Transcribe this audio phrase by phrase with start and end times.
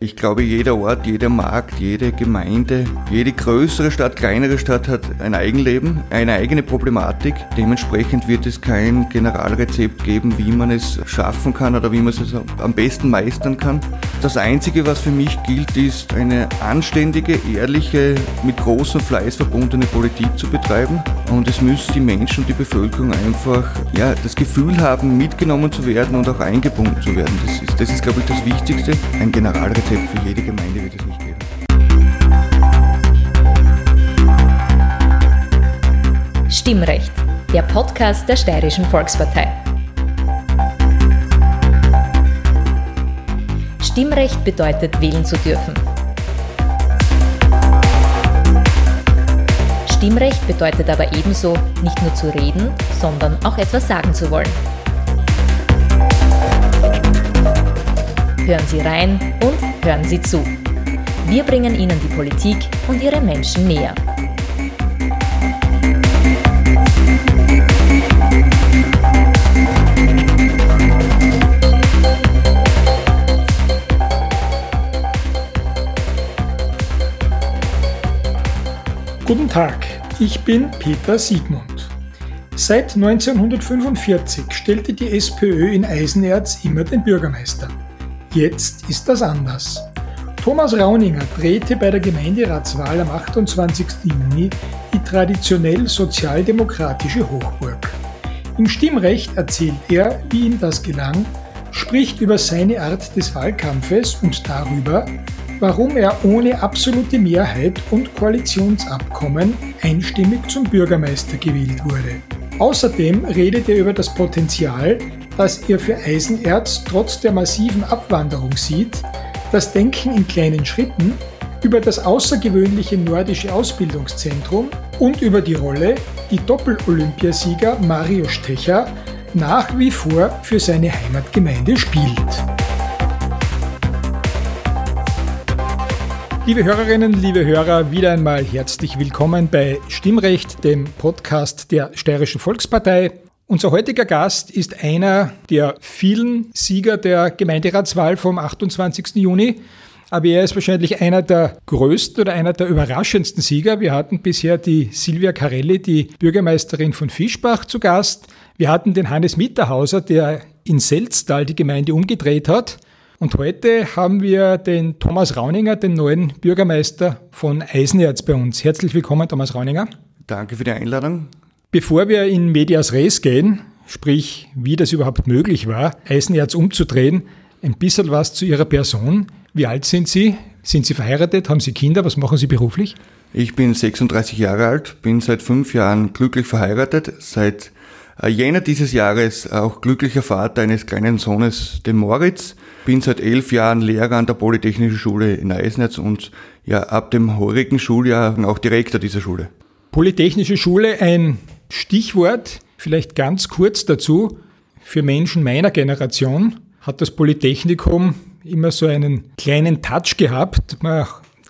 [0.00, 5.34] Ich glaube, jeder Ort, jeder Markt, jede Gemeinde, jede größere Stadt, kleinere Stadt hat ein
[5.34, 7.34] Eigenleben, eine eigene Problematik.
[7.56, 12.32] Dementsprechend wird es kein Generalrezept geben, wie man es schaffen kann oder wie man es
[12.58, 13.80] am besten meistern kann.
[14.22, 20.28] Das Einzige, was für mich gilt, ist eine anständige, ehrliche, mit großem Fleiß verbundene Politik
[20.38, 21.02] zu betreiben.
[21.32, 25.84] Und es müssen die Menschen und die Bevölkerung einfach ja, das Gefühl haben, mitgenommen zu
[25.84, 27.36] werden und auch eingebunden zu werden.
[27.44, 28.92] Das ist, das ist glaube ich, das Wichtigste.
[29.20, 31.38] Ein Generalrezept Rezept für jede Gemeinde wird es nicht geben.
[36.50, 37.10] Stimmrecht,
[37.54, 39.50] der Podcast der Steirischen Volkspartei.
[43.82, 45.72] Stimmrecht bedeutet, wählen zu dürfen.
[49.90, 52.70] Stimmrecht bedeutet aber ebenso, nicht nur zu reden,
[53.00, 54.50] sondern auch etwas sagen zu wollen.
[58.48, 60.44] Hören Sie rein und hören Sie zu.
[61.26, 62.56] Wir bringen Ihnen die Politik
[62.88, 63.94] und ihre Menschen näher.
[79.24, 79.86] Guten Tag,
[80.18, 81.88] ich bin Peter Siegmund.
[82.56, 87.68] Seit 1945 stellte die SPÖ in Eisenerz immer den Bürgermeister.
[88.38, 89.82] Jetzt ist das anders.
[90.44, 93.84] Thomas Rauninger drehte bei der Gemeinderatswahl am 28.
[94.04, 94.48] Juni
[94.94, 97.90] die traditionell sozialdemokratische Hochburg.
[98.56, 101.26] Im Stimmrecht erzählt er, wie ihm das gelang,
[101.72, 105.04] spricht über seine Art des Wahlkampfes und darüber,
[105.58, 112.22] warum er ohne absolute Mehrheit und Koalitionsabkommen einstimmig zum Bürgermeister gewählt wurde.
[112.58, 114.98] Außerdem redet er über das Potenzial,
[115.36, 119.02] das er für Eisenerz trotz der massiven Abwanderung sieht,
[119.52, 121.14] das Denken in kleinen Schritten,
[121.62, 125.94] über das außergewöhnliche nordische Ausbildungszentrum und über die Rolle,
[126.30, 128.88] die Doppel-Olympiasieger Mario Stecher
[129.34, 132.57] nach wie vor für seine Heimatgemeinde spielt.
[136.48, 143.10] Liebe Hörerinnen, liebe Hörer, wieder einmal herzlich willkommen bei Stimmrecht, dem Podcast der Steirischen Volkspartei.
[143.46, 149.16] Unser heutiger Gast ist einer der vielen Sieger der Gemeinderatswahl vom 28.
[149.16, 149.56] Juni.
[150.08, 153.78] Aber er ist wahrscheinlich einer der größten oder einer der überraschendsten Sieger.
[153.80, 158.26] Wir hatten bisher die Silvia Carelli, die Bürgermeisterin von Fischbach, zu Gast.
[158.56, 162.78] Wir hatten den Hannes Mitterhauser, der in Selztal die Gemeinde umgedreht hat.
[163.20, 168.62] Und heute haben wir den Thomas Rauninger, den neuen Bürgermeister von Eisenerz bei uns.
[168.62, 169.88] Herzlich willkommen, Thomas Rauninger.
[170.28, 171.26] Danke für die Einladung.
[171.72, 177.22] Bevor wir in Medias Res gehen, sprich wie das überhaupt möglich war, Eisenerz umzudrehen,
[177.60, 179.26] ein bisschen was zu Ihrer Person.
[179.52, 180.36] Wie alt sind Sie?
[180.62, 181.48] Sind Sie verheiratet?
[181.48, 182.04] Haben Sie Kinder?
[182.04, 182.94] Was machen Sie beruflich?
[183.32, 187.72] Ich bin 36 Jahre alt, bin seit fünf Jahren glücklich verheiratet, seit
[188.26, 192.56] Jänner dieses Jahres auch glücklicher Vater eines kleinen Sohnes, dem Moritz.
[192.84, 196.32] Bin seit elf Jahren Lehrer an der Polytechnischen Schule in Eisenerz und
[196.64, 199.50] ja, ab dem heurigen Schuljahr auch Direktor dieser Schule.
[199.92, 201.38] Polytechnische Schule, ein
[201.70, 204.38] Stichwort, vielleicht ganz kurz dazu,
[204.80, 208.14] für Menschen meiner Generation hat das Polytechnikum
[208.44, 210.82] immer so einen kleinen Touch gehabt.
[210.82, 211.06] Man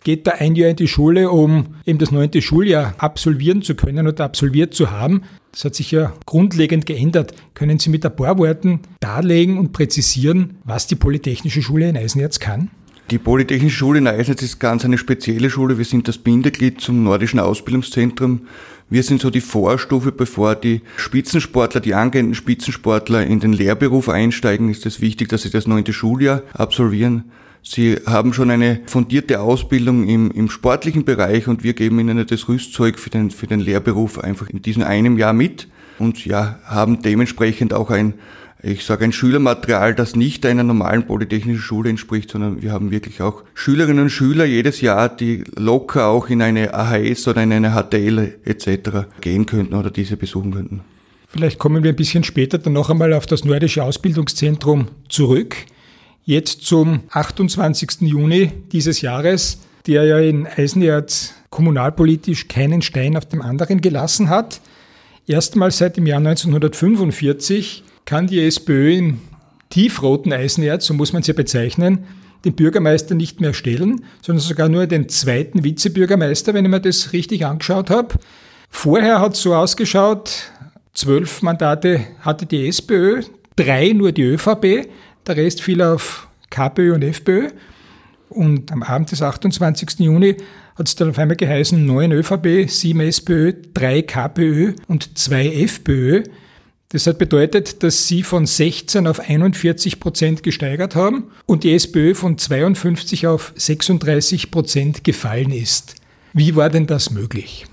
[0.09, 4.09] geht da ein Jahr in die Schule, um eben das neunte Schuljahr absolvieren zu können
[4.09, 5.21] oder absolviert zu haben.
[5.53, 7.35] Das hat sich ja grundlegend geändert.
[7.53, 12.39] Können Sie mit ein paar Worten darlegen und präzisieren, was die Polytechnische Schule in Eisenerz
[12.39, 12.71] kann?
[13.11, 15.77] Die Polytechnische Schule in Eisenach ist ganz eine spezielle Schule.
[15.77, 18.47] Wir sind das Bindeglied zum Nordischen Ausbildungszentrum.
[18.89, 24.71] Wir sind so die Vorstufe, bevor die Spitzensportler, die angehenden Spitzensportler in den Lehrberuf einsteigen,
[24.71, 27.25] ist es wichtig, dass sie das neunte Schuljahr absolvieren.
[27.63, 32.49] Sie haben schon eine fundierte Ausbildung im, im sportlichen Bereich und wir geben ihnen das
[32.49, 35.69] Rüstzeug für den, für den Lehrberuf einfach in diesem einem Jahr mit
[35.99, 38.15] und ja, haben dementsprechend auch ein
[38.61, 43.23] ich sage ein Schülermaterial, das nicht einer normalen polytechnischen Schule entspricht, sondern wir haben wirklich
[43.23, 47.71] auch Schülerinnen und Schüler jedes Jahr, die locker auch in eine AHS oder in eine
[47.71, 49.07] HTL etc.
[49.21, 50.81] gehen könnten oder diese besuchen könnten.
[51.29, 55.57] Vielleicht kommen wir ein bisschen später dann noch einmal auf das Nordische Ausbildungszentrum zurück.
[56.29, 58.03] Jetzt zum 28.
[58.03, 64.61] Juni dieses Jahres, der ja in Eisenerz kommunalpolitisch keinen Stein auf dem anderen gelassen hat.
[65.27, 69.21] Erstmals seit dem Jahr 1945 kann die SPÖ im
[69.71, 72.01] tiefroten Eisenerz, so muss man es ja bezeichnen,
[72.45, 77.15] den Bürgermeister nicht mehr stellen, sondern sogar nur den zweiten Vizebürgermeister, wenn ich mir das
[77.15, 78.17] richtig angeschaut habe.
[78.69, 80.53] Vorher hat es so ausgeschaut,
[80.93, 83.23] zwölf Mandate hatte die SPÖ,
[83.57, 84.89] drei nur die ÖVP,
[85.29, 87.51] der Rest fiel auf KPÖ und FPÖ.
[88.29, 90.01] Und am Abend des 28.
[90.01, 90.37] Juni
[90.77, 96.23] hat es dann auf einmal geheißen, 9 ÖVP, 7 SPÖ, 3 KPÖ und 2 FPÖ.
[96.91, 102.15] Das hat bedeutet, dass sie von 16 auf 41 Prozent gesteigert haben und die SPÖ
[102.15, 105.97] von 52 auf 36 Prozent gefallen ist.
[106.33, 107.67] Wie war denn das möglich?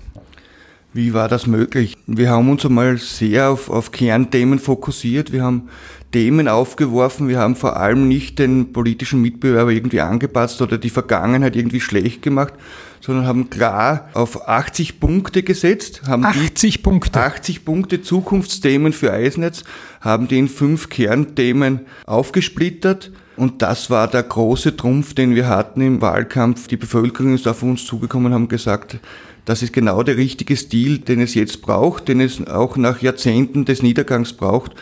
[0.96, 1.94] Wie war das möglich?
[2.06, 5.30] Wir haben uns einmal sehr auf, auf Kernthemen fokussiert.
[5.30, 5.68] Wir haben
[6.10, 7.28] Themen aufgeworfen.
[7.28, 12.22] Wir haben vor allem nicht den politischen Mitbewerber irgendwie angepasst oder die Vergangenheit irgendwie schlecht
[12.22, 12.54] gemacht,
[13.02, 16.00] sondern haben klar auf 80 Punkte gesetzt.
[16.06, 17.20] Haben 80 Punkte.
[17.20, 19.64] 80 Punkte Zukunftsthemen für Eisnetz,
[20.00, 23.12] haben die in fünf Kernthemen aufgesplittert.
[23.36, 26.68] Und das war der große Trumpf, den wir hatten im Wahlkampf.
[26.68, 28.98] Die Bevölkerung ist auf uns zugekommen und haben gesagt,
[29.44, 33.64] das ist genau der richtige Stil, den es jetzt braucht, den es auch nach Jahrzehnten
[33.64, 34.72] des Niedergangs braucht.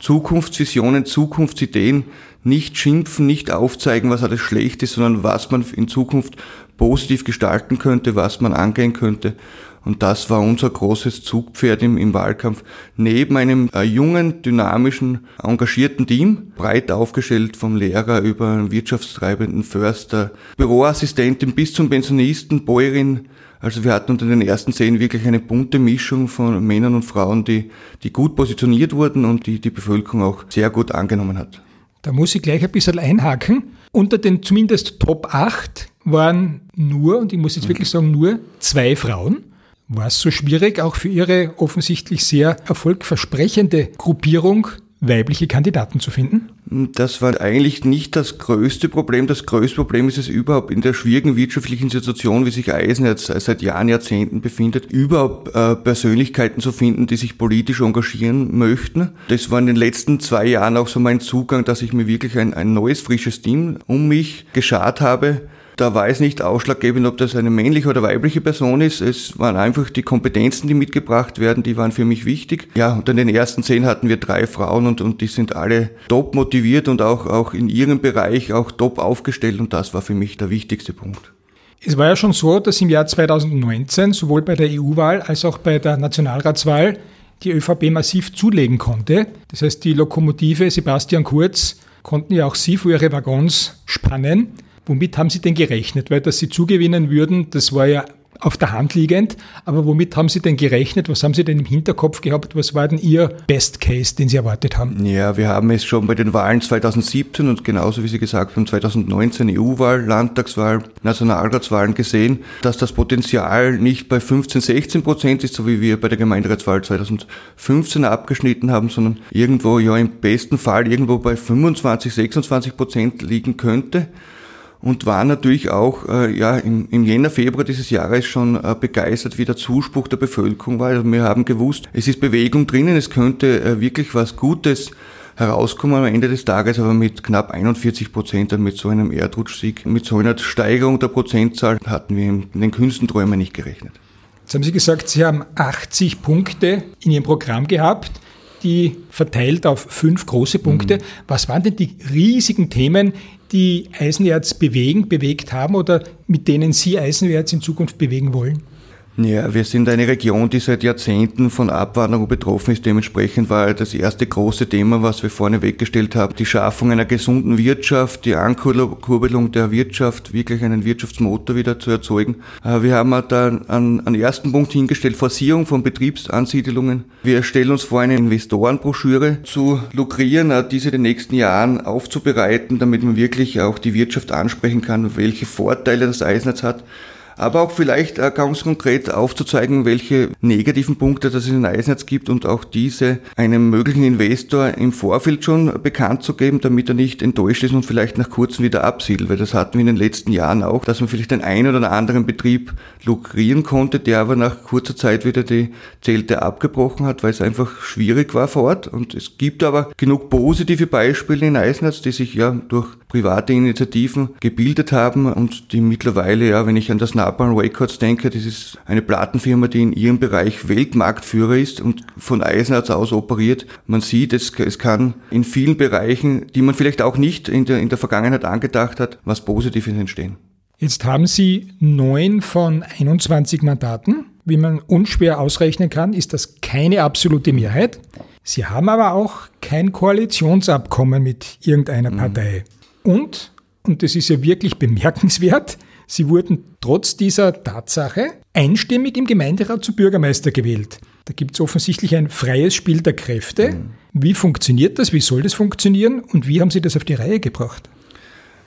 [0.00, 2.04] Zukunftsvisionen, Zukunftsideen,
[2.42, 6.36] nicht schimpfen, nicht aufzeigen, was alles schlecht ist, sondern was man in Zukunft
[6.76, 9.36] positiv gestalten könnte, was man angehen könnte.
[9.84, 12.62] Und das war unser großes Zugpferd im, im Wahlkampf.
[12.96, 20.32] Neben einem äh, jungen, dynamischen, engagierten Team, breit aufgestellt vom Lehrer über einen wirtschaftstreibenden Förster,
[20.56, 23.28] Büroassistentin bis zum Pensionisten, Bäuerin,
[23.60, 27.44] also wir hatten unter den ersten zehn wirklich eine bunte Mischung von Männern und Frauen,
[27.44, 27.70] die,
[28.02, 31.62] die gut positioniert wurden und die die Bevölkerung auch sehr gut angenommen hat.
[32.00, 33.64] Da muss ich gleich ein bisschen einhaken.
[33.92, 38.96] Unter den zumindest Top 8 waren nur, und ich muss jetzt wirklich sagen, nur zwei
[38.96, 39.44] Frauen.
[39.92, 44.68] War es so schwierig, auch für Ihre offensichtlich sehr erfolgversprechende Gruppierung
[45.00, 46.50] weibliche Kandidaten zu finden?
[46.66, 49.26] Das war eigentlich nicht das größte Problem.
[49.26, 53.26] Das größte Problem ist es überhaupt in der schwierigen wirtschaftlichen Situation, wie sich Eisen jetzt
[53.26, 59.10] seit Jahren, Jahrzehnten befindet, überhaupt äh, Persönlichkeiten zu finden, die sich politisch engagieren möchten.
[59.26, 62.38] Das war in den letzten zwei Jahren auch so mein Zugang, dass ich mir wirklich
[62.38, 65.48] ein, ein neues, frisches Team um mich geschart habe,
[65.80, 69.00] da war es nicht ausschlaggebend, ob das eine männliche oder weibliche Person ist.
[69.00, 72.68] Es waren einfach die Kompetenzen, die mitgebracht werden, die waren für mich wichtig.
[72.74, 75.90] Ja, und in den ersten zehn hatten wir drei Frauen und, und die sind alle
[76.08, 80.14] top motiviert und auch, auch in ihrem Bereich auch top aufgestellt und das war für
[80.14, 81.32] mich der wichtigste Punkt.
[81.82, 85.56] Es war ja schon so, dass im Jahr 2019 sowohl bei der EU-Wahl als auch
[85.56, 86.98] bei der Nationalratswahl
[87.42, 89.28] die ÖVP massiv zulegen konnte.
[89.48, 94.48] Das heißt, die Lokomotive Sebastian Kurz konnten ja auch Sie für Ihre Waggons spannen.
[94.86, 96.10] Womit haben Sie denn gerechnet?
[96.10, 98.04] Weil, dass Sie zugewinnen würden, das war ja
[98.40, 99.36] auf der Hand liegend.
[99.64, 101.08] Aber womit haben Sie denn gerechnet?
[101.08, 102.56] Was haben Sie denn im Hinterkopf gehabt?
[102.56, 105.04] Was war denn Ihr Best Case, den Sie erwartet haben?
[105.04, 108.66] Ja, wir haben es schon bei den Wahlen 2017 und genauso wie Sie gesagt haben,
[108.66, 115.66] 2019 EU-Wahl, Landtagswahl, Nationalratswahlen gesehen, dass das Potenzial nicht bei 15, 16 Prozent ist, so
[115.66, 121.18] wie wir bei der Gemeinderatswahl 2015 abgeschnitten haben, sondern irgendwo, ja, im besten Fall irgendwo
[121.18, 124.08] bei 25, 26 Prozent liegen könnte
[124.82, 129.38] und war natürlich auch äh, ja, im, im Jänner, Februar dieses Jahres schon äh, begeistert,
[129.38, 130.88] wie der Zuspruch der Bevölkerung war.
[130.88, 134.90] Also wir haben gewusst, es ist Bewegung drinnen, es könnte äh, wirklich was Gutes
[135.36, 140.04] herauskommen am Ende des Tages, aber mit knapp 41 Prozent, mit so einem Erdrutschsieg, mit
[140.04, 143.92] so einer Steigerung der Prozentzahl hatten wir in den kühnsten Träumen nicht gerechnet.
[144.42, 148.10] Jetzt haben Sie gesagt, Sie haben 80 Punkte in Ihrem Programm gehabt
[148.62, 150.96] die verteilt auf fünf große Punkte.
[150.96, 151.02] Mhm.
[151.28, 153.12] Was waren denn die riesigen Themen,
[153.52, 158.62] die Eisenerz bewegen, bewegt haben oder mit denen Sie Eisenerz in Zukunft bewegen wollen?
[159.22, 162.86] Ja, wir sind eine Region, die seit Jahrzehnten von Abwanderung betroffen ist.
[162.86, 167.58] Dementsprechend war das erste große Thema, was wir vorne weggestellt haben, die Schaffung einer gesunden
[167.58, 172.36] Wirtschaft, die Ankurbelung der Wirtschaft, wirklich einen Wirtschaftsmotor wieder zu erzeugen.
[172.64, 177.04] Äh, wir haben da einen, einen ersten Punkt hingestellt, Forcierung von Betriebsansiedelungen.
[177.22, 182.78] Wir stellen uns vor, eine Investorenbroschüre zu lukrieren, äh, diese in den nächsten Jahren aufzubereiten,
[182.78, 186.84] damit man wirklich auch die Wirtschaft ansprechen kann, welche Vorteile das Eisnetz hat
[187.40, 192.44] aber auch vielleicht äh, ganz konkret aufzuzeigen, welche negativen Punkte das in Eisnetz gibt und
[192.44, 197.62] auch diese einem möglichen Investor im Vorfeld schon bekannt zu geben, damit er nicht enttäuscht
[197.62, 200.62] ist und vielleicht nach kurzem wieder absiedelt, weil das hatten wir in den letzten Jahren
[200.62, 204.96] auch, dass man vielleicht den einen oder anderen Betrieb lukrieren konnte, der aber nach kurzer
[204.96, 209.38] Zeit wieder die Zelte abgebrochen hat, weil es einfach schwierig war vor Ort und es
[209.38, 215.32] gibt aber genug positive Beispiele in Eisnetz, die sich ja durch private Initiativen gebildet haben
[215.32, 219.68] und die mittlerweile, ja, wenn ich an das Napalm Records denke, das ist eine Plattenfirma,
[219.68, 223.66] die in ihrem Bereich Weltmarktführer ist und von Eisenerz aus operiert.
[223.86, 227.80] Man sieht, es, es kann in vielen Bereichen, die man vielleicht auch nicht in der,
[227.80, 230.36] in der Vergangenheit angedacht hat, was Positives entstehen.
[230.80, 234.24] Jetzt haben Sie neun von 21 Mandaten.
[234.46, 238.00] Wie man unschwer ausrechnen kann, ist das keine absolute Mehrheit.
[238.42, 242.16] Sie haben aber auch kein Koalitionsabkommen mit irgendeiner mhm.
[242.16, 242.64] Partei.
[243.04, 249.84] Und und das ist ja wirklich bemerkenswert, Sie wurden trotz dieser Tatsache einstimmig im Gemeinderat
[249.84, 250.98] zum Bürgermeister gewählt.
[251.26, 253.74] Da gibt es offensichtlich ein freies Spiel der Kräfte.
[253.74, 253.90] Mhm.
[254.12, 255.12] Wie funktioniert das?
[255.12, 256.18] Wie soll das funktionieren?
[256.18, 257.88] Und wie haben Sie das auf die Reihe gebracht?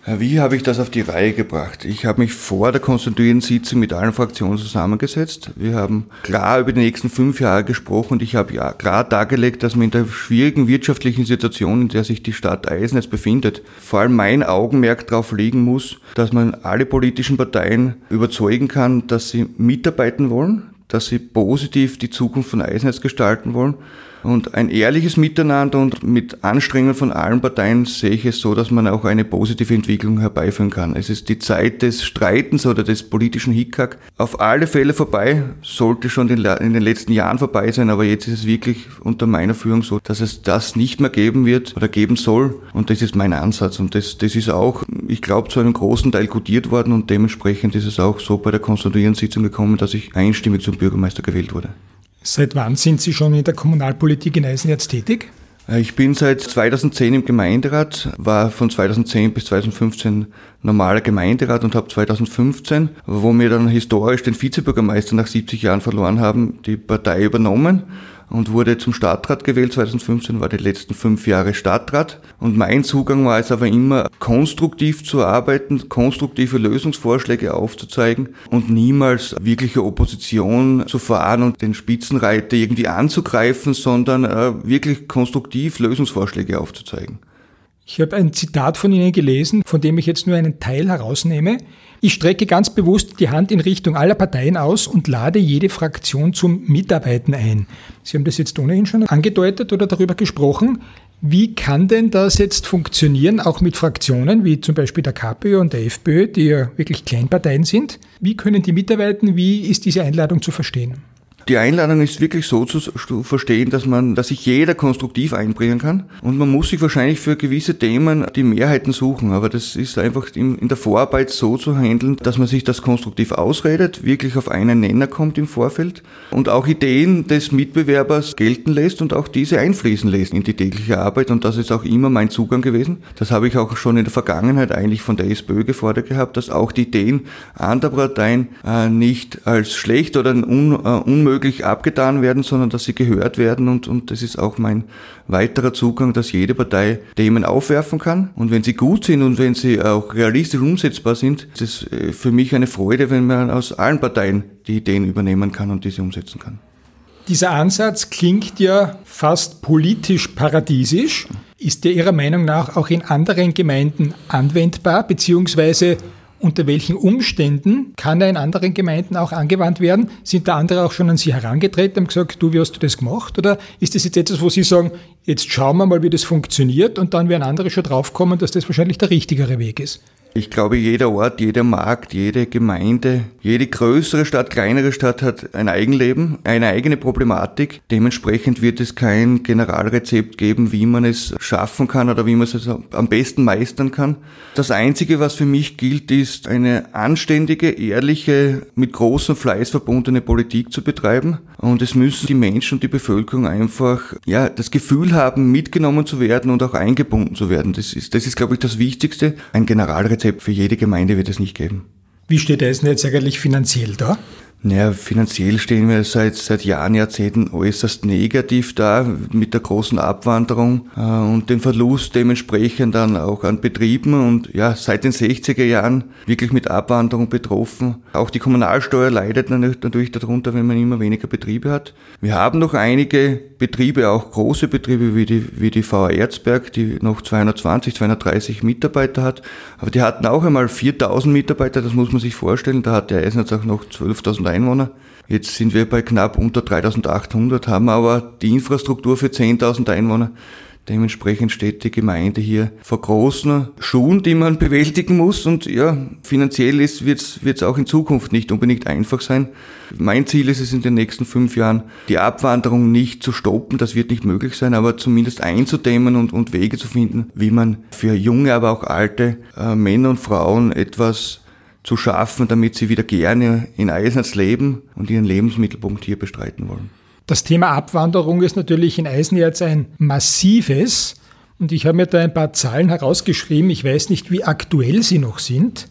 [0.06, 1.86] Wie habe ich das auf die Reihe gebracht?
[1.86, 5.52] Ich habe mich vor der konstituierenden Sitzung mit allen Fraktionen zusammengesetzt.
[5.56, 9.64] Wir haben klar über die nächsten fünf Jahre gesprochen und ich habe ja klar dargelegt,
[9.64, 14.02] dass man in der schwierigen wirtschaftlichen Situation, in der sich die Stadt Eisenetz befindet, vor
[14.02, 19.46] allem mein Augenmerk darauf legen muss, dass man alle politischen Parteien überzeugen kann, dass sie
[19.58, 23.76] mitarbeiten wollen, dass sie positiv die Zukunft von Eisenetz gestalten wollen
[24.24, 28.72] und ein ehrliches Miteinander und mit Anstrengungen von allen Parteien sehe ich es so, dass
[28.72, 30.96] man auch eine positive Entwicklung herbeiführen kann.
[30.96, 36.10] Es ist die Zeit des Streitens oder des politischen Hickhack auf alle Fälle vorbei, sollte
[36.10, 39.84] schon in den letzten Jahren vorbei sein, aber jetzt ist es wirklich unter meiner Führung
[39.84, 43.34] so, dass es das nicht mehr geben wird oder geben soll und das ist mein
[43.34, 47.10] Ansatz und das, das ist auch, ich glaube, zu einem großen Teil kodiert worden und
[47.10, 51.22] dementsprechend ist es auch so bei der konstituierenden Sitzung gekommen, dass ich einstimmig zum Bürgermeister
[51.22, 51.70] gewählt wurde.
[52.26, 55.30] Seit wann sind Sie schon in der Kommunalpolitik in Eisenerz tätig?
[55.68, 60.28] Äh, ich bin seit 2010 im Gemeinderat, war von 2010 bis 2015
[60.62, 66.22] normaler Gemeinderat und habe 2015, wo wir dann historisch den Vizebürgermeister nach 70 Jahren verloren
[66.22, 67.84] haben, die Partei übernommen
[68.30, 69.74] und wurde zum Stadtrat gewählt.
[69.74, 72.20] 2015 war die letzten fünf Jahre Stadtrat.
[72.40, 79.36] Und mein Zugang war es aber immer, konstruktiv zu arbeiten, konstruktive Lösungsvorschläge aufzuzeigen und niemals
[79.42, 87.20] wirkliche Opposition zu fahren und den Spitzenreiter irgendwie anzugreifen, sondern äh, wirklich konstruktiv Lösungsvorschläge aufzuzeigen.
[87.86, 91.58] Ich habe ein Zitat von Ihnen gelesen, von dem ich jetzt nur einen Teil herausnehme.
[92.00, 96.34] Ich strecke ganz bewusst die Hand in Richtung aller Parteien aus und lade jede Fraktion
[96.34, 97.68] zum Mitarbeiten ein.
[98.02, 100.82] Sie haben das jetzt ohnehin schon angedeutet oder darüber gesprochen.
[101.20, 105.74] Wie kann denn das jetzt funktionieren, auch mit Fraktionen wie zum Beispiel der KPÖ und
[105.74, 108.00] der FPÖ, die ja wirklich Kleinparteien sind?
[108.22, 109.36] Wie können die mitarbeiten?
[109.36, 110.96] Wie ist diese Einladung zu verstehen?
[111.48, 112.80] Die Einladung ist wirklich so zu
[113.24, 116.04] verstehen, dass man, dass sich jeder konstruktiv einbringen kann.
[116.22, 120.28] Und man muss sich wahrscheinlich für gewisse Themen die Mehrheiten suchen, aber das ist einfach
[120.36, 124.80] in der Vorarbeit so zu handeln, dass man sich das konstruktiv ausredet, wirklich auf einen
[124.80, 130.10] Nenner kommt im Vorfeld und auch Ideen des Mitbewerbers gelten lässt und auch diese einfließen
[130.10, 131.30] lässt in die tägliche Arbeit.
[131.30, 132.98] Und das ist auch immer mein Zugang gewesen.
[133.16, 136.50] Das habe ich auch schon in der Vergangenheit eigentlich von der SPÖ gefordert gehabt, dass
[136.50, 137.22] auch die Ideen
[137.56, 142.94] anderer Parteien äh, nicht als schlecht oder äh, unmöglich unmöglich abgetan werden, sondern dass sie
[142.94, 144.84] gehört werden und, und das ist auch mein
[145.28, 149.56] weiterer Zugang, dass jede Partei Themen aufwerfen kann und wenn sie gut sind und wenn
[149.56, 153.74] sie auch realistisch umsetzbar sind, ist es äh, für mich eine Freude, wenn man aus
[153.74, 156.60] allen Parteien die Ideen übernehmen kann und diese umsetzen kann.
[157.28, 161.28] Dieser Ansatz klingt ja fast politisch paradiesisch.
[161.58, 165.98] Ist der Ihrer Meinung nach auch in anderen Gemeinden anwendbar, beziehungsweise
[166.44, 170.10] unter welchen Umständen kann er in anderen Gemeinden auch angewandt werden?
[170.24, 172.98] Sind da andere auch schon an Sie herangetreten und gesagt, du, wie hast du das
[172.98, 173.38] gemacht?
[173.38, 174.92] Oder ist das jetzt etwas, wo Sie sagen,
[175.24, 178.68] jetzt schauen wir mal, wie das funktioniert und dann werden andere schon draufkommen, dass das
[178.68, 180.02] wahrscheinlich der richtigere Weg ist?
[180.36, 185.70] Ich glaube, jeder Ort, jeder Markt, jede Gemeinde, jede größere Stadt, kleinere Stadt hat ein
[185.70, 187.82] Eigenleben, eine eigene Problematik.
[187.92, 192.68] Dementsprechend wird es kein Generalrezept geben, wie man es schaffen kann oder wie man es
[192.68, 194.16] am besten meistern kann.
[194.56, 200.74] Das Einzige, was für mich gilt, ist eine anständige, ehrliche, mit großem Fleiß verbundene Politik
[200.74, 201.38] zu betreiben.
[201.58, 206.20] Und es müssen die Menschen und die Bevölkerung einfach, ja, das Gefühl haben, mitgenommen zu
[206.20, 207.74] werden und auch eingebunden zu werden.
[207.74, 209.36] Das ist, das ist, glaube ich, das Wichtigste.
[209.54, 211.86] Ein Generalrezept Rezept für jede Gemeinde wird es nicht geben.
[212.30, 214.18] Wie steht Eisen jetzt eigentlich finanziell da?
[214.66, 220.88] Naja, finanziell stehen wir seit, seit Jahren, Jahrzehnten äußerst negativ da mit der großen Abwanderung
[220.96, 226.06] äh, und dem Verlust dementsprechend dann auch an Betrieben und ja, seit den 60er Jahren
[226.28, 227.96] wirklich mit Abwanderung betroffen.
[228.14, 231.94] Auch die Kommunalsteuer leidet natürlich darunter, wenn man immer weniger Betriebe hat.
[232.22, 237.00] Wir haben noch einige Betriebe, auch große Betriebe wie die, wie die VA Erzberg, die
[237.02, 239.42] noch 220, 230 Mitarbeiter hat,
[239.78, 243.26] aber die hatten auch einmal 4000 Mitarbeiter, das muss man sich vorstellen, da hat der
[243.26, 244.92] Eisnetz auch noch 12.000 Einwohner.
[245.28, 250.32] Jetzt sind wir bei knapp unter 3800, haben aber die Infrastruktur für 10.000 Einwohner.
[250.90, 255.46] Dementsprechend steht die Gemeinde hier vor großen Schuhen, die man bewältigen muss.
[255.46, 259.48] Und ja, finanziell wird es auch in Zukunft nicht unbedingt einfach sein.
[259.98, 263.78] Mein Ziel ist es in den nächsten fünf Jahren, die Abwanderung nicht zu stoppen.
[263.78, 267.78] Das wird nicht möglich sein, aber zumindest einzudämmen und, und Wege zu finden, wie man
[267.92, 271.43] für junge, aber auch alte äh, Männer und Frauen etwas
[271.84, 276.90] zu schaffen, damit sie wieder gerne in Eisenherz leben und ihren Lebensmittelpunkt hier bestreiten wollen.
[277.26, 281.16] Das Thema Abwanderung ist natürlich in Eisenerz ein massives.
[281.60, 283.70] Und ich habe mir da ein paar Zahlen herausgeschrieben.
[283.70, 285.88] Ich weiß nicht, wie aktuell sie noch sind,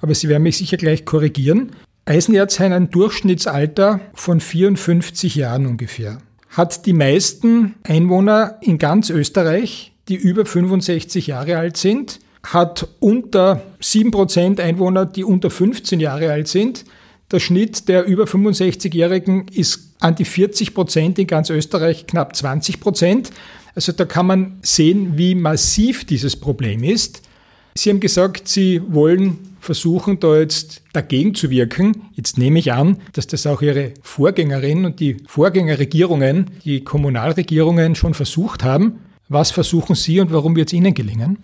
[0.00, 1.72] aber Sie werden mich sicher gleich korrigieren.
[2.04, 6.18] Eisenerz hat ein Durchschnittsalter von 54 Jahren ungefähr.
[6.50, 12.20] Hat die meisten Einwohner in ganz Österreich, die über 65 Jahre alt sind,
[12.52, 16.84] hat unter 7% Einwohner, die unter 15 Jahre alt sind.
[17.30, 22.80] Der Schnitt der über 65-Jährigen ist an die 40 Prozent, in ganz Österreich knapp 20
[22.80, 23.30] Prozent.
[23.74, 27.22] Also da kann man sehen, wie massiv dieses Problem ist.
[27.74, 32.04] Sie haben gesagt, Sie wollen versuchen, da jetzt dagegen zu wirken.
[32.14, 38.14] Jetzt nehme ich an, dass das auch Ihre Vorgängerin und die Vorgängerregierungen, die Kommunalregierungen schon
[38.14, 39.00] versucht haben.
[39.28, 41.38] Was versuchen Sie und warum wird es Ihnen gelingen?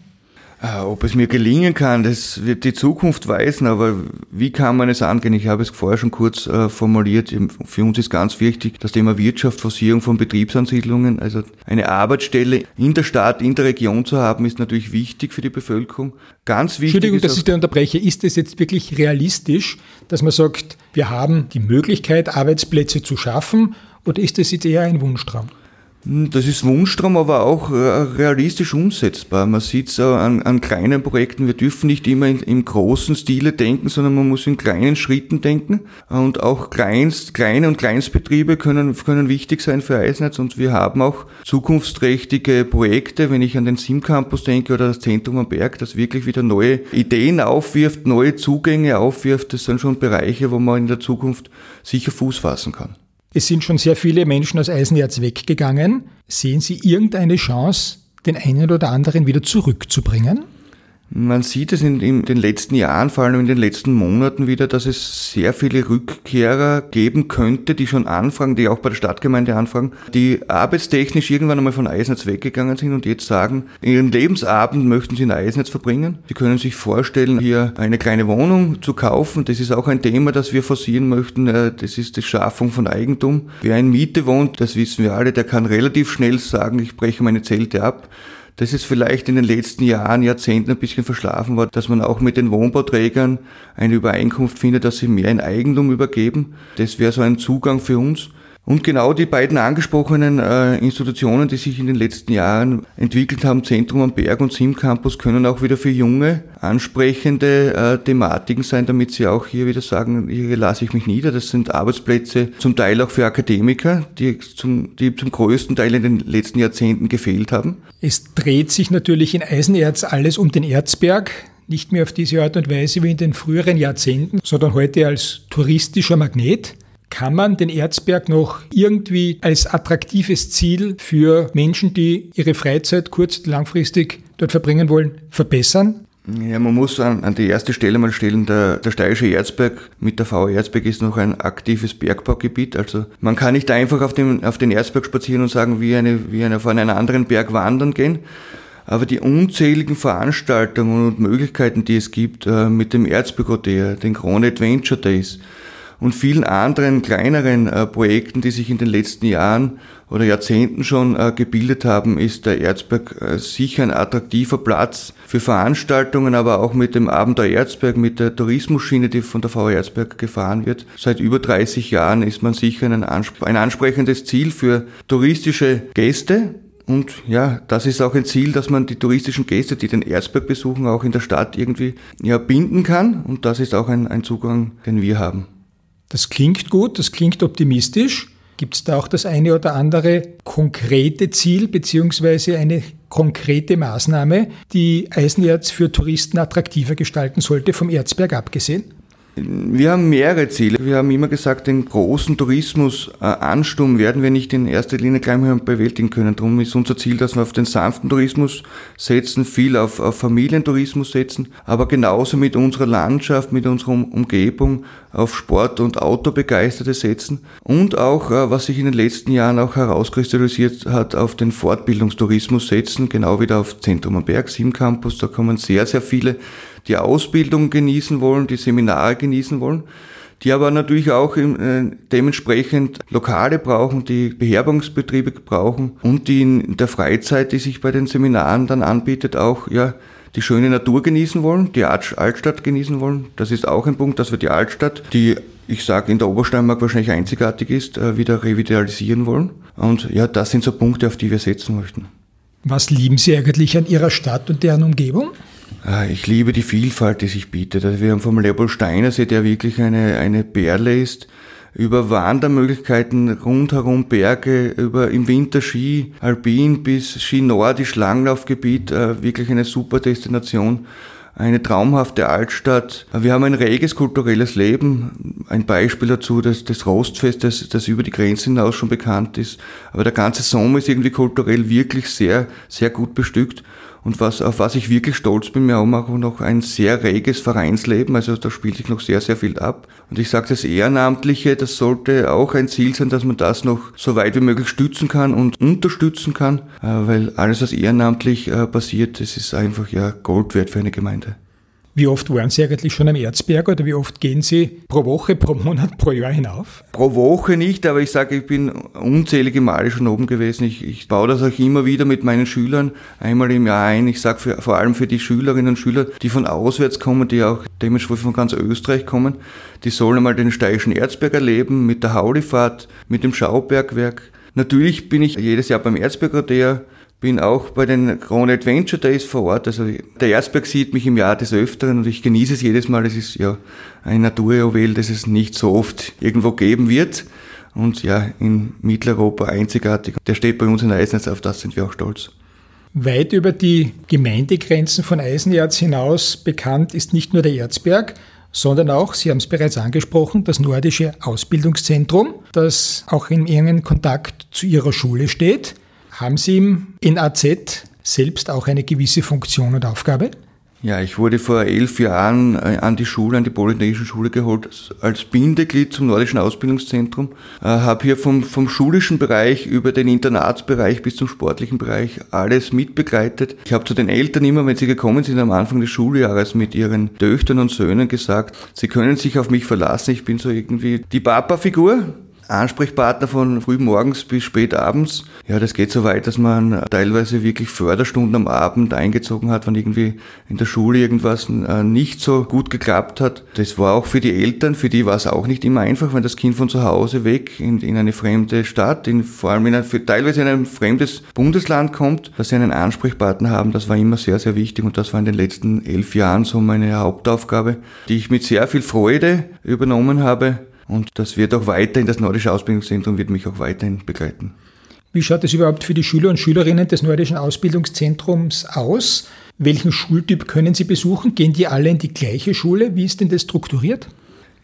[0.64, 3.96] Ah, ob es mir gelingen kann, das wird die Zukunft weisen, aber
[4.30, 5.32] wie kann man es angehen?
[5.32, 7.34] Ich habe es vorher schon kurz äh, formuliert.
[7.64, 11.18] Für uns ist ganz wichtig das Thema Wirtschaft, Forcierung von Betriebsansiedlungen.
[11.18, 15.40] Also eine Arbeitsstelle in der Stadt, in der Region zu haben, ist natürlich wichtig für
[15.40, 16.12] die Bevölkerung.
[16.44, 16.94] Ganz wichtig.
[16.94, 17.98] Entschuldigung, dass ich da unterbreche.
[17.98, 23.74] Ist es jetzt wirklich realistisch, dass man sagt, wir haben die Möglichkeit, Arbeitsplätze zu schaffen,
[24.04, 25.48] oder ist das jetzt eher ein Wunschtraum?
[26.04, 29.46] Hm, das ist Wunschtraum, aber auch äh, realistisch umsetzbar.
[29.46, 31.46] Man sieht es an, an, kleinen Projekten.
[31.46, 35.40] Wir dürfen nicht immer in, im großen Stile denken, sondern man muss in kleinen Schritten
[35.40, 35.82] denken.
[36.08, 40.40] Und auch Kleinst, kleine und Kleinstbetriebe können, können wichtig sein für Eisnetz.
[40.40, 45.38] Und wir haben auch zukunftsträchtige Projekte, wenn ich an den SIM-Campus denke oder das Zentrum
[45.38, 49.52] am Berg, das wirklich wieder neue Ideen aufwirft, neue Zugänge aufwirft.
[49.52, 51.48] Das sind schon Bereiche, wo man in der Zukunft
[51.84, 52.96] sicher Fuß fassen kann.
[53.34, 56.04] Es sind schon sehr viele Menschen aus Eisenerz weggegangen.
[56.28, 60.44] Sehen Sie irgendeine Chance, den einen oder anderen wieder zurückzubringen?
[61.14, 64.66] Man sieht es in, in, den letzten Jahren, vor allem in den letzten Monaten wieder,
[64.66, 69.54] dass es sehr viele Rückkehrer geben könnte, die schon anfragen, die auch bei der Stadtgemeinde
[69.54, 75.14] anfragen, die arbeitstechnisch irgendwann einmal von Eisnetz weggegangen sind und jetzt sagen, ihren Lebensabend möchten
[75.14, 76.18] sie in Eisnetz verbringen.
[76.28, 79.44] Sie können sich vorstellen, hier eine kleine Wohnung zu kaufen.
[79.44, 81.46] Das ist auch ein Thema, das wir forcieren möchten.
[81.46, 83.50] Äh, das ist die Schaffung von Eigentum.
[83.60, 87.22] Wer in Miete wohnt, das wissen wir alle, der kann relativ schnell sagen, ich breche
[87.22, 88.08] meine Zelte ab
[88.56, 92.20] dass es vielleicht in den letzten Jahren, Jahrzehnten ein bisschen verschlafen war, dass man auch
[92.20, 93.38] mit den Wohnbauträgern
[93.74, 96.54] eine Übereinkunft findet, dass sie mehr in Eigentum übergeben.
[96.76, 98.30] Das wäre so ein Zugang für uns.
[98.64, 103.64] Und genau die beiden angesprochenen äh, Institutionen, die sich in den letzten Jahren entwickelt haben,
[103.64, 108.86] Zentrum am Berg und Sim Campus, können auch wieder für junge, ansprechende äh, Thematiken sein,
[108.86, 111.32] damit sie auch hier wieder sagen, hier lasse ich mich nieder.
[111.32, 116.02] Das sind Arbeitsplätze zum Teil auch für Akademiker, die zum, die zum größten Teil in
[116.02, 117.78] den letzten Jahrzehnten gefehlt haben.
[118.00, 121.32] Es dreht sich natürlich in Eisenerz alles um den Erzberg
[121.68, 125.42] nicht mehr auf diese Art und Weise wie in den früheren Jahrzehnten, sondern heute als
[125.50, 126.74] touristischer Magnet.
[127.12, 133.44] Kann man den Erzberg noch irgendwie als attraktives Ziel für Menschen, die ihre Freizeit kurz-
[133.44, 136.06] langfristig dort verbringen wollen, verbessern?
[136.26, 140.20] Ja, man muss an, an, die erste Stelle mal stellen, der, der steirische Erzberg mit
[140.20, 142.76] der VW Erzberg ist noch ein aktives Bergbaugebiet.
[142.76, 146.32] Also man kann nicht einfach auf, dem, auf den Erzberg spazieren und sagen, wie eine,
[146.32, 148.20] wie eine von einem anderen Berg wandern gehen.
[148.86, 154.46] Aber die unzähligen Veranstaltungen und Möglichkeiten, die es gibt, äh, mit dem Erzberg den Krone
[154.46, 155.40] Adventure Days,
[156.02, 159.78] und vielen anderen kleineren äh, Projekten, die sich in den letzten Jahren
[160.10, 165.38] oder Jahrzehnten schon äh, gebildet haben, ist der Erzberg äh, sicher ein attraktiver Platz für
[165.38, 170.18] Veranstaltungen, aber auch mit dem Abenteuer Erzberg, mit der Tourismusschiene, die von der VW Erzberg
[170.18, 170.86] gefahren wird.
[170.98, 177.12] Seit über 30 Jahren ist man sicher ein, ein ansprechendes Ziel für touristische Gäste, und
[177.28, 180.88] ja, das ist auch ein Ziel, dass man die touristischen Gäste, die den Erzberg besuchen,
[180.88, 183.22] auch in der Stadt irgendwie ja, binden kann.
[183.22, 185.46] Und das ist auch ein, ein Zugang, den wir haben.
[186.12, 188.28] Das klingt gut, das klingt optimistisch.
[188.58, 195.08] Gibt es da auch das eine oder andere konkrete Ziel beziehungsweise eine konkrete Maßnahme, die
[195.10, 198.84] Eisenerz für Touristen attraktiver gestalten sollte, vom Erzberg abgesehen?
[199.34, 200.76] Wir haben mehrere Ziele.
[200.78, 206.10] Wir haben immer gesagt, den großen Tourismusansturm werden wir nicht in erster Linie gleich bewältigen
[206.10, 206.36] können.
[206.36, 208.62] Darum ist unser Ziel, dass wir auf den sanften Tourismus
[208.98, 215.34] setzen, viel auf, auf Familientourismus setzen, aber genauso mit unserer Landschaft, mit unserer Umgebung auf
[215.34, 220.84] Sport- und Autobegeisterte setzen und auch, äh, was sich in den letzten Jahren auch herauskristallisiert
[220.86, 225.16] hat, auf den Fortbildungstourismus setzen, genau wieder auf Zentrum am Berg, Sim Campus.
[225.16, 226.36] Da kommen sehr, sehr viele
[226.88, 229.84] die Ausbildung genießen wollen, die Seminare genießen wollen,
[230.42, 236.88] die aber natürlich auch äh, dementsprechend Lokale brauchen, die Beherbergungsbetriebe brauchen und die in der
[236.88, 239.94] Freizeit, die sich bei den Seminaren dann anbietet, auch ja
[240.34, 243.26] die schöne Natur genießen wollen, die Altstadt genießen wollen.
[243.36, 245.36] Das ist auch ein Punkt, dass wir die Altstadt, die
[245.68, 249.50] ich sage in der Obersteiermark wahrscheinlich einzigartig ist, äh, wieder revitalisieren wollen.
[249.76, 252.06] Und ja, das sind so Punkte, auf die wir setzen möchten.
[252.64, 255.30] Was lieben Sie eigentlich an Ihrer Stadt und deren Umgebung?
[255.84, 257.84] Ah, ich liebe die Vielfalt, die sich bietet.
[257.84, 261.26] Also wir haben vom Leopold-Steiner-See, der wirklich eine, eine Perle ist,
[261.74, 269.50] über Wandermöglichkeiten rundherum Berge, über im Winter Ski, Alpin bis Ski Nordisch Langlaufgebiet, äh, wirklich
[269.50, 270.86] eine super Destination
[271.34, 273.06] eine traumhafte Altstadt.
[273.12, 275.44] Wir haben ein reges kulturelles Leben.
[275.48, 279.58] Ein Beispiel dazu, dass das Rostfest, das, das über die Grenzen hinaus schon bekannt ist.
[279.92, 283.62] Aber der ganze Sommer ist irgendwie kulturell wirklich sehr, sehr gut bestückt.
[284.04, 287.40] Und was, auf was ich wirklich stolz bin, wir haben auch noch ein sehr reges
[287.40, 289.86] Vereinsleben, also da spielt sich noch sehr, sehr viel ab.
[290.10, 293.96] Und ich sage das Ehrenamtliche, das sollte auch ein Ziel sein, dass man das noch
[293.96, 298.66] so weit wie möglich stützen kann und unterstützen kann, äh, weil alles, was ehrenamtlich äh,
[298.66, 301.36] passiert, das ist einfach ja Gold wert für eine Gemeinde.
[301.94, 305.36] Wie oft waren Sie eigentlich schon am Erzberg oder wie oft gehen Sie pro Woche,
[305.36, 306.82] pro Monat, pro Jahr hinauf?
[306.90, 310.64] Pro Woche nicht, aber ich sage, ich bin unzählige Male schon oben gewesen.
[310.64, 314.08] Ich, ich baue das auch immer wieder mit meinen Schülern einmal im Jahr ein.
[314.08, 317.62] Ich sage vor allem für die Schülerinnen und Schüler, die von auswärts kommen, die auch
[317.82, 319.34] dementsprechend von ganz Österreich kommen,
[319.84, 324.32] die sollen einmal den steirischen Erzberg erleben mit der Haulifahrt, mit dem Schaubergwerk.
[324.54, 326.42] Natürlich bin ich jedes Jahr beim Erzberger
[327.22, 329.68] bin auch bei den Krone Adventure Days vor Ort.
[329.68, 329.86] Also
[330.20, 333.06] der Erzberg sieht mich im Jahr des Öfteren und ich genieße es jedes Mal.
[333.06, 333.56] Es ist ja
[334.02, 337.24] ein Naturjuwel, das es nicht so oft irgendwo geben wird.
[337.74, 340.16] Und ja, in Mitteleuropa einzigartig.
[340.26, 342.32] Der steht bei uns in Eisenerz, auf das sind wir auch stolz.
[342.92, 348.14] Weit über die Gemeindegrenzen von Eisenerz hinaus bekannt ist nicht nur der Erzberg,
[348.50, 354.48] sondern auch, Sie haben es bereits angesprochen, das nordische Ausbildungszentrum, das auch in engen Kontakt
[354.50, 355.76] zu Ihrer Schule steht.
[356.22, 360.30] Haben Sie im NAZ selbst auch eine gewisse Funktion und Aufgabe?
[360.80, 364.94] Ja, ich wurde vor elf Jahren äh, an die Schule, an die Polytechnischen Schule geholt,
[365.00, 367.30] als Bindeglied zum Nordischen Ausbildungszentrum.
[367.60, 372.72] Äh, habe hier vom, vom schulischen Bereich über den Internatsbereich bis zum sportlichen Bereich alles
[372.72, 373.56] mitbegleitet.
[373.64, 376.76] Ich habe zu den Eltern immer, wenn sie gekommen sind am Anfang des Schuljahres mit
[376.76, 381.04] ihren Töchtern und Söhnen gesagt, sie können sich auf mich verlassen, ich bin so irgendwie
[381.10, 382.14] die Papa-Figur
[382.52, 385.24] Ansprechpartner von früh morgens bis spät abends.
[385.48, 389.74] Ja, das geht so weit, dass man teilweise wirklich Förderstunden am Abend eingezogen hat, wenn
[389.74, 390.14] irgendwie
[390.48, 393.44] in der Schule irgendwas äh, nicht so gut geklappt hat.
[393.54, 396.22] Das war auch für die Eltern, für die war es auch nicht immer einfach, wenn
[396.22, 399.74] das Kind von zu Hause weg in, in eine fremde Stadt, in, vor allem in
[399.74, 403.72] ein, teilweise in ein fremdes Bundesland kommt, dass sie einen Ansprechpartner haben.
[403.72, 406.60] Das war immer sehr, sehr wichtig und das war in den letzten elf Jahren so
[406.60, 412.06] meine Hauptaufgabe, die ich mit sehr viel Freude übernommen habe und das wird auch weiterhin,
[412.06, 414.54] das Nordische Ausbildungszentrum wird mich auch weiterhin begleiten.
[415.12, 419.28] Wie schaut es überhaupt für die Schüler und Schülerinnen des Nordischen Ausbildungszentrums aus?
[419.58, 421.34] Welchen Schultyp können sie besuchen?
[421.34, 422.96] Gehen die alle in die gleiche Schule?
[422.96, 424.08] Wie ist denn das strukturiert?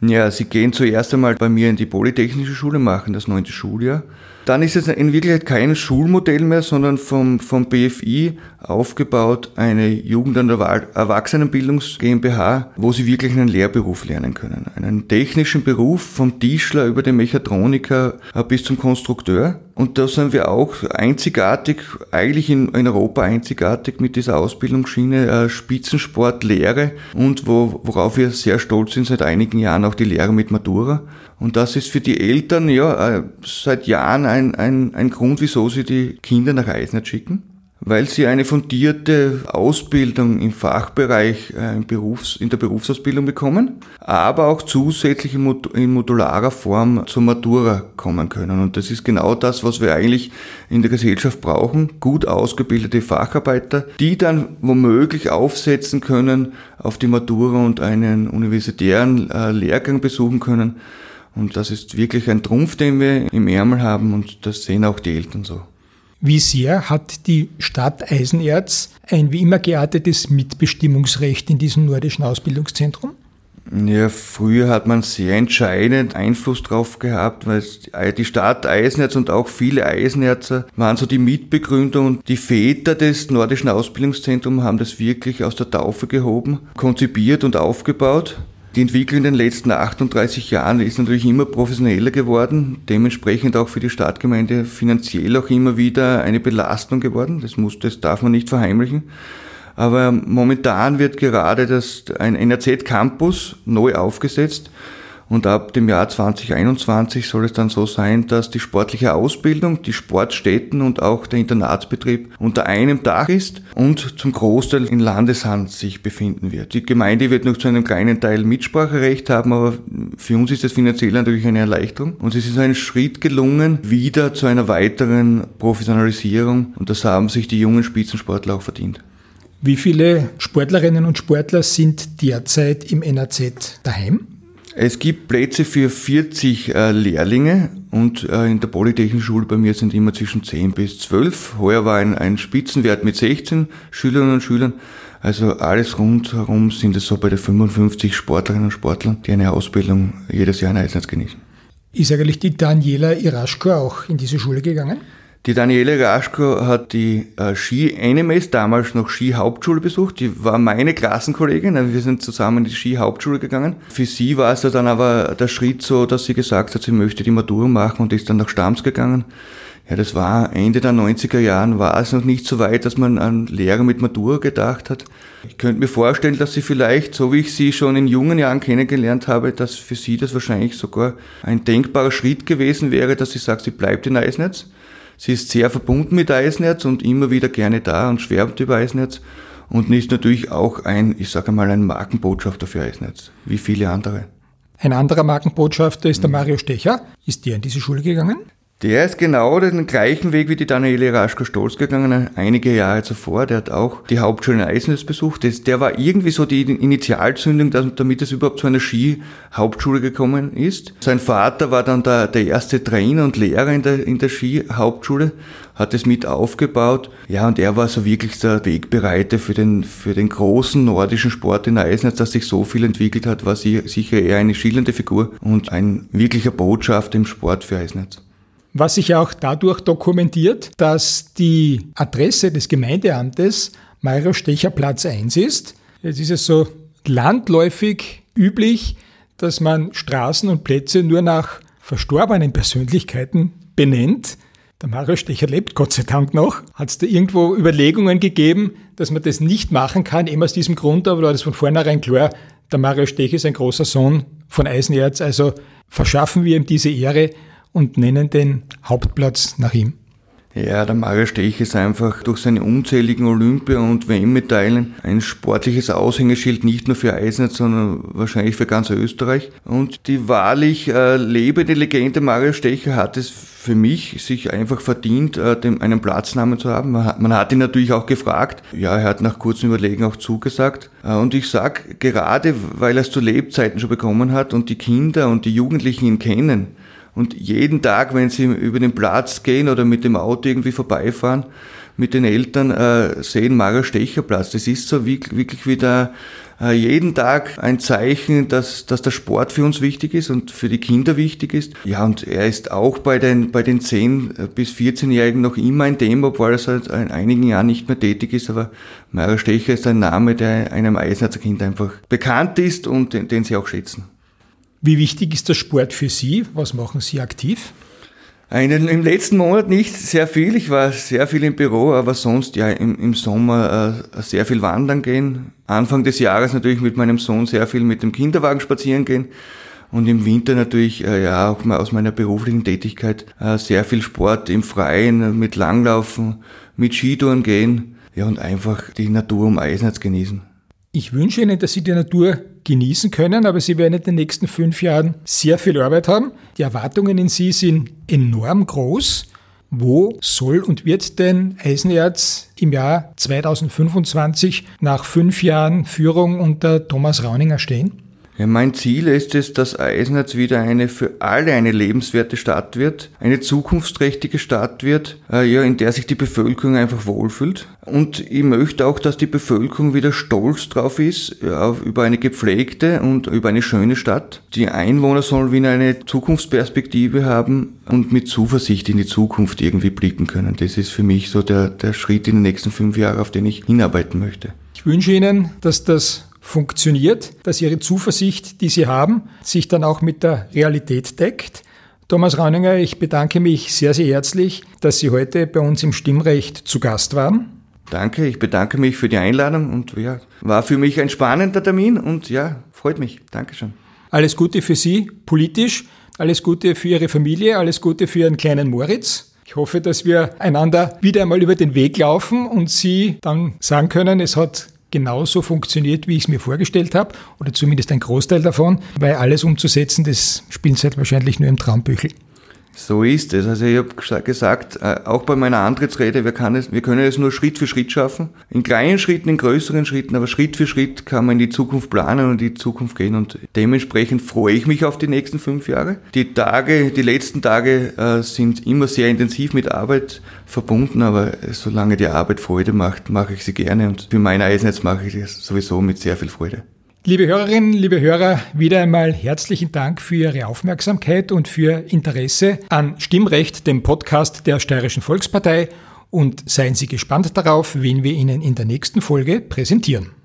[0.01, 4.05] Ja, sie gehen zuerst einmal bei mir in die Polytechnische Schule, machen das neunte Schuljahr
[4.45, 10.37] dann ist es in Wirklichkeit kein Schulmodell mehr, sondern vom, vom BFI aufgebaut eine Jugend-
[10.39, 14.67] und Erwachsenenbildungs GmbH, wo sie wirklich einen Lehrberuf lernen können.
[14.75, 18.15] Einen technischen Beruf vom Tischler über den Mechatroniker
[18.49, 19.61] bis zum Konstrukteur.
[19.79, 25.49] Und da sind wir auch einzigartig, eigentlich in, in Europa einzigartig mit dieser Ausbildungsschiene äh,
[25.49, 30.51] Spitzensportlehre und wo, worauf wir sehr stolz sind seit einigen Jahren auch die Lehre mit
[30.51, 31.03] Matura.
[31.39, 35.69] Und das ist für die Eltern ja äh, seit Jahren ein, ein, ein Grund, wieso
[35.69, 37.45] sie die Kinder nach Eisnet schicken.
[37.81, 45.35] Weil sie eine fundierte Ausbildung im Fachbereich äh, in, der Berufsausbildung bekommen, aber auch zusätzlich
[45.35, 48.61] in modularer Form zur Matura kommen können.
[48.61, 50.33] Und das ist genau das, was wir eigentlich
[50.69, 52.01] in der Gesellschaft brauchen.
[52.01, 59.53] Gut ausgebildete Facharbeiter, die dann womöglich aufsetzen können auf die Matura und einen universitären äh,
[59.53, 60.77] Lehrgang besuchen können
[61.39, 64.99] und das ist wirklich ein Trumpf, den wir im Ärmel haben und das sehen auch
[64.99, 65.63] die Eltern so.
[66.21, 73.13] Wie sehr hat die Stadt Eisenerz ein wie immer geartetes Mitbestimmungsrecht in diesem nordischen Ausbildungszentrum?
[73.87, 77.63] Ja, früher hat man sehr entscheidend Einfluss drauf gehabt, weil
[78.15, 83.31] die Stadt Eisenerz und auch viele Eisenerzer waren so die Mitbegründer und die Väter des
[83.31, 88.39] nordischen Ausbildungszentrums haben das wirklich aus der Taufe gehoben, konzipiert und aufgebaut.
[88.75, 93.81] Die Entwicklung in den letzten 38 Jahren ist natürlich immer professioneller geworden, dementsprechend auch für
[93.81, 97.41] die Stadtgemeinde finanziell auch immer wieder eine Belastung geworden.
[97.41, 99.05] Das muss, das darf man nicht verheimlichen.
[99.75, 104.71] Aber momentan wird gerade das, ein NRZ Campus neu aufgesetzt
[105.29, 109.93] Und ab dem Jahr 2021 soll es dann so sein, dass die sportliche Ausbildung, die
[109.93, 116.03] Sportstätten und auch der Internatsbetrieb unter einem Dach ist und zum Großteil in Landeshand sich
[116.03, 116.73] befinden wird.
[116.73, 119.75] Die Gemeinde wird noch zu einem kleinen Teil Mitspracherecht haben, aber
[120.17, 122.15] für uns ist das finanziell natürlich eine Erleichterung.
[122.15, 126.75] Und es ist ein Schritt gelungen, wieder zu einer weiteren Professionalisierung.
[126.77, 129.01] Und das haben sich die jungen Spitzensportler auch verdient.
[129.61, 134.38] Wie viele Sportlerinnen und Sportler sind derzeit im NAZ daheim?
[134.81, 139.75] Es gibt Plätze für 40 äh, Lehrlinge und äh, in der Polytechnischen Schule bei mir
[139.75, 141.57] sind immer zwischen 10 bis 12.
[141.59, 144.75] Heuer war ein, ein Spitzenwert mit 16 Schülerinnen und Schülern.
[145.21, 150.13] Also alles rundherum sind es so bei den 55 Sportlerinnen und Sportlern, die eine Ausbildung
[150.31, 151.41] jedes Jahr in Eisenherz genießen.
[151.93, 154.99] Ist eigentlich die Daniela Iraschko auch in diese Schule gegangen?
[155.49, 160.21] Die Daniele Raschko hat die äh, Ski-NMS, damals noch Ski-Hauptschule besucht.
[160.21, 163.77] Die war meine Klassenkollegin, also wir sind zusammen in die Ski-Hauptschule gegangen.
[163.89, 167.25] Für sie war es dann aber der Schritt so, dass sie gesagt hat, sie möchte
[167.25, 169.25] die Matura machen und ist dann nach Stams gegangen.
[169.89, 173.17] Ja, das war Ende der 90er Jahren, war es noch nicht so weit, dass man
[173.17, 175.07] an Lehrer mit Matura gedacht hat.
[175.49, 178.61] Ich könnte mir vorstellen, dass sie vielleicht, so wie ich sie schon in jungen Jahren
[178.61, 183.39] kennengelernt habe, dass für sie das wahrscheinlich sogar ein denkbarer Schritt gewesen wäre, dass sie
[183.39, 184.67] sagt, sie bleibt in Eisnetz
[185.19, 189.21] Sie ist sehr verbunden mit Eisenerz und immer wieder gerne da und schwärmt über Eisenerz
[189.69, 194.29] und ist natürlich auch ein, ich sage mal, ein Markenbotschafter für Eisenerz, wie viele andere.
[194.79, 197.03] Ein anderer Markenbotschafter ist der Mario Stecher.
[197.27, 198.39] Ist der in diese Schule gegangen?
[198.81, 203.45] Der ist genau den gleichen Weg wie die Daniele Raschko-Stolz gegangen, einige Jahre zuvor.
[203.45, 205.67] Der hat auch die Hauptschule in Eisenhütz besucht.
[205.67, 210.95] Der war irgendwie so die Initialzündung, damit es überhaupt zu einer Ski-Hauptschule gekommen ist.
[211.01, 215.33] Sein Vater war dann der, der erste Trainer und Lehrer in der, in der Ski-Hauptschule,
[215.75, 217.11] hat es mit aufgebaut.
[217.27, 221.67] Ja, und er war so wirklich der Wegbereiter für den, für den großen nordischen Sport
[221.67, 225.73] in Eisenhütz, dass sich so viel entwickelt hat, war sicher eher eine schillernde Figur und
[225.73, 228.23] ein wirklicher Botschafter im Sport für Eisenhütz
[228.75, 235.75] was sich auch dadurch dokumentiert, dass die Adresse des Gemeindeamtes Mairo Stecher Platz 1 ist.
[236.03, 236.69] Jetzt ist es so
[237.07, 238.97] landläufig üblich,
[239.37, 244.37] dass man Straßen und Plätze nur nach verstorbenen Persönlichkeiten benennt.
[244.83, 246.63] Der Mario Stecher lebt Gott sei Dank noch.
[246.75, 250.75] Hat es da irgendwo Überlegungen gegeben, dass man das nicht machen kann, eben aus diesem
[250.75, 252.31] Grund, aber war das von vornherein klar,
[252.71, 255.55] der Mario Stecher ist ein großer Sohn von Eisenerz, also
[255.89, 257.31] verschaffen wir ihm diese Ehre
[257.73, 259.95] und nennen den Hauptplatz nach ihm.
[260.55, 266.65] Ja, der Mario Stech ist einfach durch seine unzähligen Olympia- und WM-Medaillen ein sportliches Aushängeschild
[266.65, 269.53] nicht nur für Eisnetz, sondern wahrscheinlich für ganz Österreich.
[269.65, 275.37] Und die wahrlich äh, lebende Legende Mario Stecher hat es für mich sich einfach verdient,
[275.37, 276.93] äh, dem, einen Platznamen zu haben.
[276.93, 278.63] Man hat, man hat ihn natürlich auch gefragt.
[278.73, 280.91] Ja, er hat nach kurzem Überlegen auch zugesagt.
[281.05, 284.77] Äh, und ich sag, gerade weil er es zu Lebzeiten schon bekommen hat und die
[284.77, 286.69] Kinder und die Jugendlichen ihn kennen,
[287.19, 291.47] und jeden Tag, wenn sie über den Platz gehen oder mit dem Auto irgendwie vorbeifahren,
[291.97, 294.51] mit den Eltern äh, sehen Mara Stecherplatz.
[294.51, 296.15] Das ist so wirklich, wirklich wieder
[296.61, 300.69] äh, jeden Tag ein Zeichen, dass, dass der Sport für uns wichtig ist und für
[300.69, 301.73] die Kinder wichtig ist.
[301.83, 305.99] Ja, und er ist auch bei den, bei den 10- bis 14-Jährigen noch immer ein
[305.99, 308.49] Thema, obwohl er seit einigen Jahren nicht mehr tätig ist.
[308.49, 308.71] Aber
[309.11, 313.43] Mara Stecher ist ein Name, der einem Eisenherzer Kind einfach bekannt ist und den, den
[313.43, 314.05] sie auch schätzen.
[314.81, 316.45] Wie wichtig ist der Sport für Sie?
[316.55, 317.73] Was machen Sie aktiv?
[318.51, 320.57] Einen, Im letzten Monat nicht sehr viel.
[320.57, 324.63] Ich war sehr viel im Büro, aber sonst ja im, im Sommer äh, sehr viel
[324.63, 325.53] wandern gehen.
[325.67, 329.29] Anfang des Jahres natürlich mit meinem Sohn sehr viel mit dem Kinderwagen spazieren gehen.
[329.91, 334.01] Und im Winter natürlich äh, ja auch mal aus meiner beruflichen Tätigkeit äh, sehr viel
[334.01, 336.43] Sport im Freien, mit Langlaufen,
[336.77, 337.97] mit Skitouren gehen.
[338.15, 340.41] Ja, und einfach die Natur um Eisenherz genießen.
[340.93, 344.47] Ich wünsche Ihnen, dass Sie die Natur genießen können, aber Sie werden in den nächsten
[344.47, 346.33] fünf Jahren sehr viel Arbeit haben.
[346.57, 349.27] Die Erwartungen in Sie sind enorm groß.
[349.71, 357.25] Wo soll und wird denn Eisenerz im Jahr 2025 nach fünf Jahren Führung unter Thomas
[357.25, 358.08] Rauninger stehen?
[358.39, 363.11] Ja, mein Ziel ist es, dass Eisenerz wieder eine für alle eine lebenswerte Stadt wird,
[363.19, 367.67] eine zukunftsträchtige Stadt wird, äh, ja, in der sich die Bevölkerung einfach wohlfühlt.
[367.85, 373.01] Und ich möchte auch, dass die Bevölkerung wieder stolz drauf ist, ja, über eine gepflegte
[373.01, 374.41] und über eine schöne Stadt.
[374.55, 380.29] Die Einwohner sollen wieder eine Zukunftsperspektive haben und mit Zuversicht in die Zukunft irgendwie blicken
[380.29, 380.55] können.
[380.57, 383.47] Das ist für mich so der, der Schritt in den nächsten fünf Jahren, auf den
[383.47, 384.53] ich hinarbeiten möchte.
[384.77, 390.01] Ich wünsche Ihnen, dass das funktioniert, dass Ihre Zuversicht, die Sie haben, sich dann auch
[390.01, 391.63] mit der Realität deckt.
[392.09, 396.57] Thomas Rauninger, ich bedanke mich sehr, sehr herzlich, dass Sie heute bei uns im Stimmrecht
[396.57, 397.51] zu Gast waren.
[397.91, 401.99] Danke, ich bedanke mich für die Einladung und ja, war für mich ein spannender Termin
[401.99, 403.21] und ja, freut mich.
[403.31, 403.75] Dankeschön.
[404.11, 405.85] Alles Gute für Sie politisch,
[406.17, 409.33] alles Gute für Ihre Familie, alles Gute für Ihren kleinen Moritz.
[409.45, 413.91] Ich hoffe, dass wir einander wieder einmal über den Weg laufen und Sie dann sagen
[413.91, 418.43] können, es hat genauso funktioniert, wie ich es mir vorgestellt habe, oder zumindest ein Großteil
[418.43, 422.11] davon, weil alles umzusetzen, das spielt halt wahrscheinlich nur im Traumbüchel.
[422.79, 423.45] So ist es.
[423.49, 427.33] Also ich habe gesagt, äh, auch bei meiner Antrittsrede, wir, es, wir können es nur
[427.33, 428.29] Schritt für Schritt schaffen.
[428.51, 431.91] In kleinen Schritten, in größeren Schritten, aber Schritt für Schritt kann man in die Zukunft
[431.91, 433.17] planen und in die Zukunft gehen.
[433.17, 435.97] Und dementsprechend freue ich mich auf die nächsten fünf Jahre.
[436.15, 441.97] Die Tage, die letzten Tage äh, sind immer sehr intensiv mit Arbeit verbunden, aber solange
[441.97, 443.89] die Arbeit Freude macht, mache ich sie gerne.
[443.89, 446.63] Und für mein Eisnetz mache ich das sowieso mit sehr viel Freude.
[447.05, 452.99] Liebe Hörerinnen, liebe Hörer, wieder einmal herzlichen Dank für Ihre Aufmerksamkeit und für Interesse an
[452.99, 455.69] Stimmrecht, dem Podcast der Steirischen Volkspartei
[456.11, 460.18] und seien Sie gespannt darauf, wen wir Ihnen in der nächsten Folge präsentieren.